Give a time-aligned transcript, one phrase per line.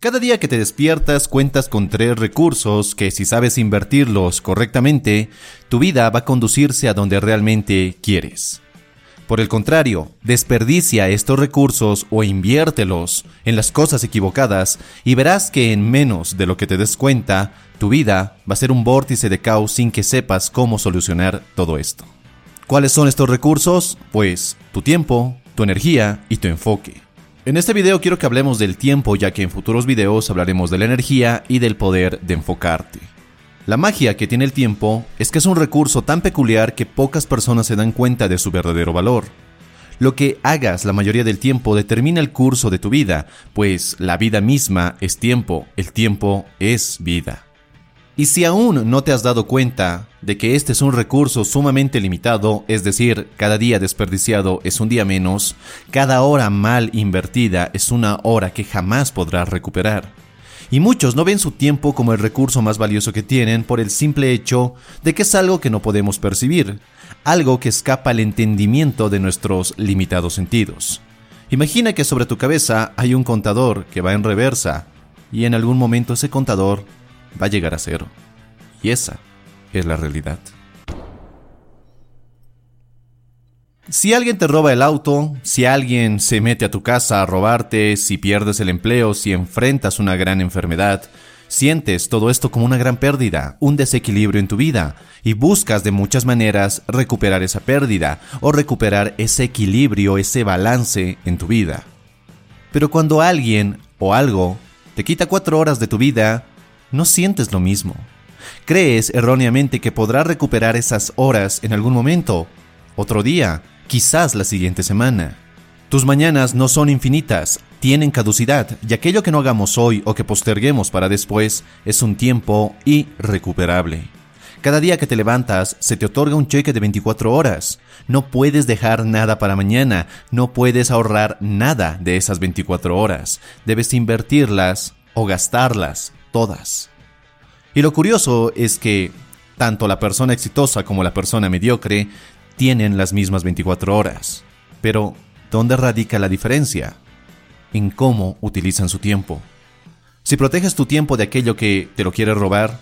[0.00, 5.28] Cada día que te despiertas cuentas con tres recursos que si sabes invertirlos correctamente,
[5.68, 8.62] tu vida va a conducirse a donde realmente quieres.
[9.26, 15.70] Por el contrario, desperdicia estos recursos o inviértelos en las cosas equivocadas y verás que
[15.70, 19.28] en menos de lo que te des cuenta, tu vida va a ser un vórtice
[19.28, 22.06] de caos sin que sepas cómo solucionar todo esto.
[22.66, 23.98] ¿Cuáles son estos recursos?
[24.12, 27.02] Pues tu tiempo, tu energía y tu enfoque.
[27.50, 30.78] En este video quiero que hablemos del tiempo ya que en futuros videos hablaremos de
[30.78, 33.00] la energía y del poder de enfocarte.
[33.66, 37.26] La magia que tiene el tiempo es que es un recurso tan peculiar que pocas
[37.26, 39.24] personas se dan cuenta de su verdadero valor.
[39.98, 44.16] Lo que hagas la mayoría del tiempo determina el curso de tu vida, pues la
[44.16, 47.49] vida misma es tiempo, el tiempo es vida.
[48.20, 52.02] Y si aún no te has dado cuenta de que este es un recurso sumamente
[52.02, 55.56] limitado, es decir, cada día desperdiciado es un día menos,
[55.90, 60.12] cada hora mal invertida es una hora que jamás podrás recuperar.
[60.70, 63.88] Y muchos no ven su tiempo como el recurso más valioso que tienen por el
[63.88, 66.78] simple hecho de que es algo que no podemos percibir,
[67.24, 71.00] algo que escapa al entendimiento de nuestros limitados sentidos.
[71.48, 74.88] Imagina que sobre tu cabeza hay un contador que va en reversa,
[75.32, 76.84] y en algún momento ese contador
[77.40, 78.06] va a llegar a cero.
[78.82, 79.18] Y esa
[79.72, 80.38] es la realidad.
[83.88, 87.96] Si alguien te roba el auto, si alguien se mete a tu casa a robarte,
[87.96, 91.02] si pierdes el empleo, si enfrentas una gran enfermedad,
[91.48, 95.90] sientes todo esto como una gran pérdida, un desequilibrio en tu vida, y buscas de
[95.90, 101.82] muchas maneras recuperar esa pérdida o recuperar ese equilibrio, ese balance en tu vida.
[102.70, 104.56] Pero cuando alguien o algo
[104.94, 106.44] te quita cuatro horas de tu vida,
[106.92, 107.94] no sientes lo mismo.
[108.64, 112.46] Crees erróneamente que podrás recuperar esas horas en algún momento,
[112.96, 115.36] otro día, quizás la siguiente semana.
[115.88, 120.24] Tus mañanas no son infinitas, tienen caducidad, y aquello que no hagamos hoy o que
[120.24, 124.04] posterguemos para después es un tiempo irrecuperable.
[124.60, 127.80] Cada día que te levantas se te otorga un cheque de 24 horas.
[128.06, 133.40] No puedes dejar nada para mañana, no puedes ahorrar nada de esas 24 horas.
[133.64, 136.90] Debes invertirlas o gastarlas todas.
[137.74, 139.12] Y lo curioso es que
[139.56, 142.08] tanto la persona exitosa como la persona mediocre
[142.56, 144.44] tienen las mismas 24 horas.
[144.80, 145.14] Pero,
[145.50, 146.96] ¿dónde radica la diferencia?
[147.72, 149.40] En cómo utilizan su tiempo.
[150.22, 152.78] Si proteges tu tiempo de aquello que te lo quiere robar,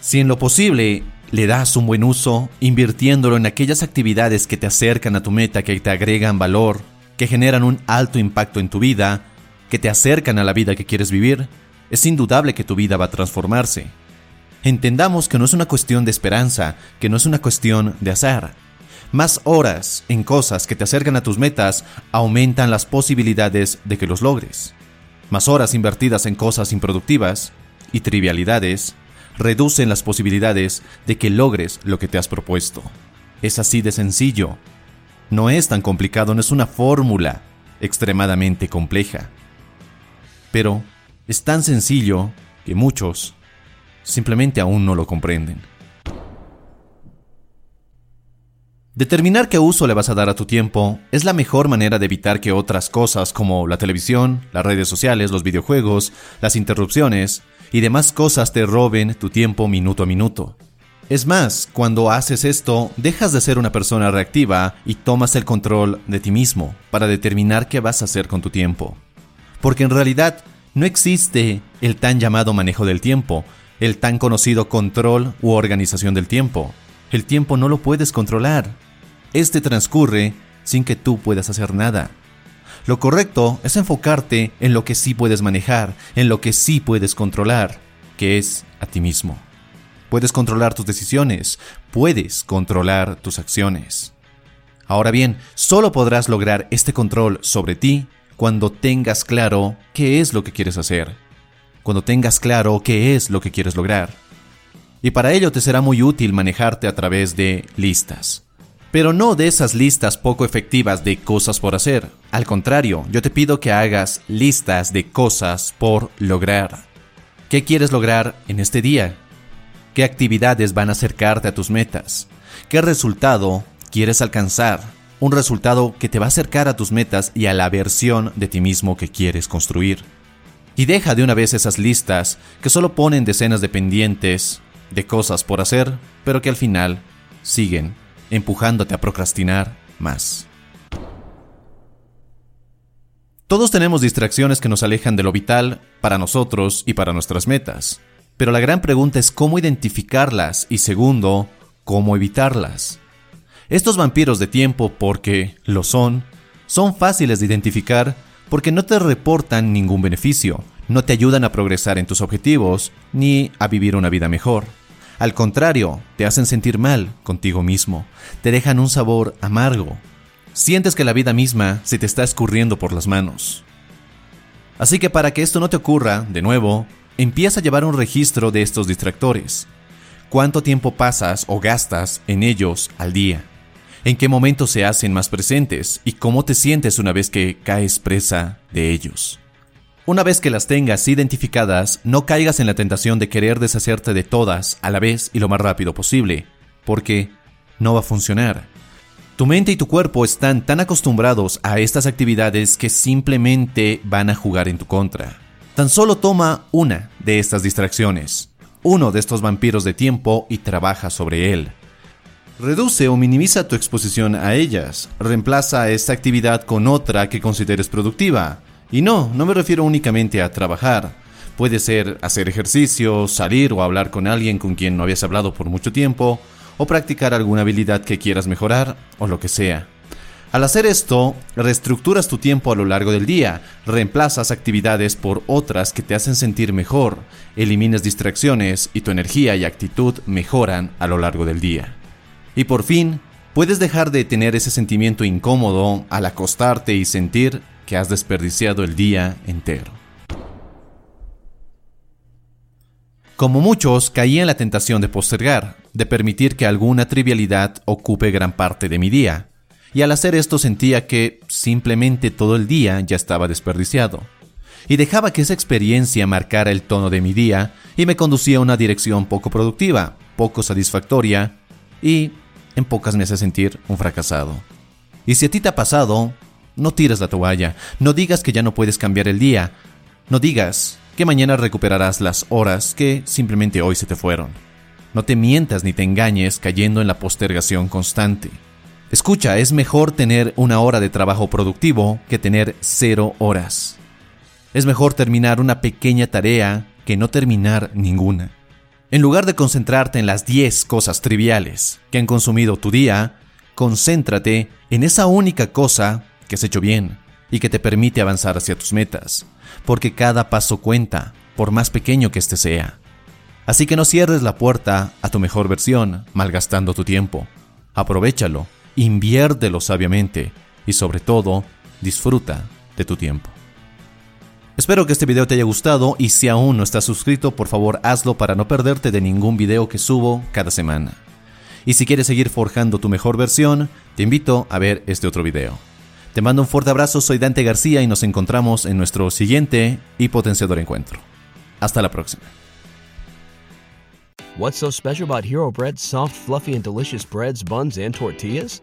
[0.00, 4.66] si en lo posible le das un buen uso, invirtiéndolo en aquellas actividades que te
[4.66, 6.80] acercan a tu meta, que te agregan valor,
[7.16, 9.22] que generan un alto impacto en tu vida,
[9.70, 11.48] que te acercan a la vida que quieres vivir,
[11.90, 13.86] es indudable que tu vida va a transformarse.
[14.62, 18.54] Entendamos que no es una cuestión de esperanza, que no es una cuestión de azar.
[19.12, 24.06] Más horas en cosas que te acercan a tus metas aumentan las posibilidades de que
[24.06, 24.74] los logres.
[25.30, 27.52] Más horas invertidas en cosas improductivas
[27.92, 28.94] y trivialidades
[29.38, 32.82] reducen las posibilidades de que logres lo que te has propuesto.
[33.42, 34.56] Es así de sencillo.
[35.30, 37.42] No es tan complicado, no es una fórmula
[37.80, 39.28] extremadamente compleja.
[40.50, 40.82] Pero
[41.26, 42.30] es tan sencillo
[42.64, 43.34] que muchos
[44.02, 45.60] simplemente aún no lo comprenden.
[48.94, 52.06] Determinar qué uso le vas a dar a tu tiempo es la mejor manera de
[52.06, 57.80] evitar que otras cosas como la televisión, las redes sociales, los videojuegos, las interrupciones y
[57.80, 60.56] demás cosas te roben tu tiempo minuto a minuto.
[61.10, 66.00] Es más, cuando haces esto, dejas de ser una persona reactiva y tomas el control
[66.06, 68.96] de ti mismo para determinar qué vas a hacer con tu tiempo.
[69.60, 70.42] Porque en realidad
[70.76, 73.46] no existe el tan llamado manejo del tiempo,
[73.80, 76.74] el tan conocido control u organización del tiempo.
[77.10, 78.74] El tiempo no lo puedes controlar.
[79.32, 82.10] Este transcurre sin que tú puedas hacer nada.
[82.84, 87.14] Lo correcto es enfocarte en lo que sí puedes manejar, en lo que sí puedes
[87.14, 87.78] controlar,
[88.18, 89.38] que es a ti mismo.
[90.10, 91.58] Puedes controlar tus decisiones,
[91.90, 94.12] puedes controlar tus acciones.
[94.86, 100.44] Ahora bien, solo podrás lograr este control sobre ti cuando tengas claro qué es lo
[100.44, 101.16] que quieres hacer,
[101.82, 104.10] cuando tengas claro qué es lo que quieres lograr.
[105.02, 108.44] Y para ello te será muy útil manejarte a través de listas.
[108.90, 112.10] Pero no de esas listas poco efectivas de cosas por hacer.
[112.30, 116.86] Al contrario, yo te pido que hagas listas de cosas por lograr.
[117.48, 119.16] ¿Qué quieres lograr en este día?
[119.94, 122.28] ¿Qué actividades van a acercarte a tus metas?
[122.68, 124.95] ¿Qué resultado quieres alcanzar?
[125.20, 128.48] Un resultado que te va a acercar a tus metas y a la versión de
[128.48, 130.04] ti mismo que quieres construir.
[130.76, 134.60] Y deja de una vez esas listas que solo ponen decenas de pendientes,
[134.90, 137.00] de cosas por hacer, pero que al final
[137.42, 137.94] siguen
[138.30, 140.46] empujándote a procrastinar más.
[143.46, 148.00] Todos tenemos distracciones que nos alejan de lo vital para nosotros y para nuestras metas.
[148.36, 151.48] Pero la gran pregunta es cómo identificarlas y segundo,
[151.84, 152.98] cómo evitarlas.
[153.68, 156.22] Estos vampiros de tiempo, porque lo son,
[156.66, 158.16] son fáciles de identificar
[158.48, 163.50] porque no te reportan ningún beneficio, no te ayudan a progresar en tus objetivos ni
[163.58, 164.64] a vivir una vida mejor.
[165.18, 168.06] Al contrario, te hacen sentir mal contigo mismo,
[168.40, 169.96] te dejan un sabor amargo,
[170.52, 173.64] sientes que la vida misma se te está escurriendo por las manos.
[174.78, 176.86] Así que para que esto no te ocurra, de nuevo,
[177.18, 179.66] empieza a llevar un registro de estos distractores.
[180.28, 183.42] ¿Cuánto tiempo pasas o gastas en ellos al día?
[184.06, 186.00] ¿En qué momentos se hacen más presentes?
[186.04, 189.40] ¿Y cómo te sientes una vez que caes presa de ellos?
[190.04, 194.22] Una vez que las tengas identificadas, no caigas en la tentación de querer deshacerte de
[194.22, 196.46] todas a la vez y lo más rápido posible,
[196.84, 197.30] porque
[197.80, 198.68] no va a funcionar.
[199.34, 204.36] Tu mente y tu cuerpo están tan acostumbrados a estas actividades que simplemente van a
[204.36, 205.36] jugar en tu contra.
[205.74, 208.50] Tan solo toma una de estas distracciones,
[208.84, 211.72] uno de estos vampiros de tiempo y trabaja sobre él.
[212.58, 215.10] Reduce o minimiza tu exposición a ellas.
[215.20, 218.60] Reemplaza esta actividad con otra que consideres productiva.
[218.90, 221.16] Y no, no me refiero únicamente a trabajar.
[221.58, 225.68] Puede ser hacer ejercicio, salir o hablar con alguien con quien no habías hablado por
[225.68, 226.40] mucho tiempo,
[226.78, 229.86] o practicar alguna habilidad que quieras mejorar o lo que sea.
[230.50, 235.92] Al hacer esto, reestructuras tu tiempo a lo largo del día, reemplazas actividades por otras
[235.92, 237.18] que te hacen sentir mejor,
[237.54, 241.96] eliminas distracciones y tu energía y actitud mejoran a lo largo del día.
[242.56, 243.20] Y por fin,
[243.54, 248.96] puedes dejar de tener ese sentimiento incómodo al acostarte y sentir que has desperdiciado el
[248.96, 249.92] día entero.
[253.36, 258.52] Como muchos, caí en la tentación de postergar, de permitir que alguna trivialidad ocupe gran
[258.52, 259.50] parte de mi día,
[259.92, 264.22] y al hacer esto sentía que simplemente todo el día ya estaba desperdiciado,
[264.88, 268.60] y dejaba que esa experiencia marcara el tono de mi día y me conducía a
[268.60, 271.58] una dirección poco productiva, poco satisfactoria,
[272.00, 272.32] y
[272.76, 274.54] en pocas me sentir un fracasado.
[275.26, 276.32] Y si a ti te ha pasado,
[276.76, 279.72] no tires la toalla, no digas que ya no puedes cambiar el día,
[280.28, 284.50] no digas que mañana recuperarás las horas que simplemente hoy se te fueron.
[285.14, 288.50] No te mientas ni te engañes cayendo en la postergación constante.
[289.10, 293.96] Escucha, es mejor tener una hora de trabajo productivo que tener cero horas.
[294.74, 298.50] Es mejor terminar una pequeña tarea que no terminar ninguna.
[299.10, 303.38] En lugar de concentrarte en las 10 cosas triviales que han consumido tu día,
[303.74, 307.18] concéntrate en esa única cosa que has hecho bien
[307.50, 309.46] y que te permite avanzar hacia tus metas
[309.84, 312.98] porque cada paso cuenta, por más pequeño que éste sea.
[313.64, 317.46] Así que no cierres la puerta a tu mejor versión, malgastando tu tiempo.
[317.94, 320.52] Aprovechalo, inviértelo sabiamente
[320.86, 321.64] y sobre todo,
[322.00, 322.64] disfruta
[322.96, 323.55] de tu tiempo.
[324.76, 327.98] Espero que este video te haya gustado y si aún no estás suscrito, por favor
[328.02, 331.14] hazlo para no perderte de ningún video que subo cada semana.
[331.86, 335.78] Y si quieres seguir forjando tu mejor versión, te invito a ver este otro video.
[336.34, 340.28] Te mando un fuerte abrazo, soy Dante García y nos encontramos en nuestro siguiente y
[340.28, 341.20] potenciador encuentro.
[341.80, 342.42] Hasta la próxima.
[344.58, 348.82] What's so special about Hero soft, fluffy, and delicious breads, buns, and tortillas?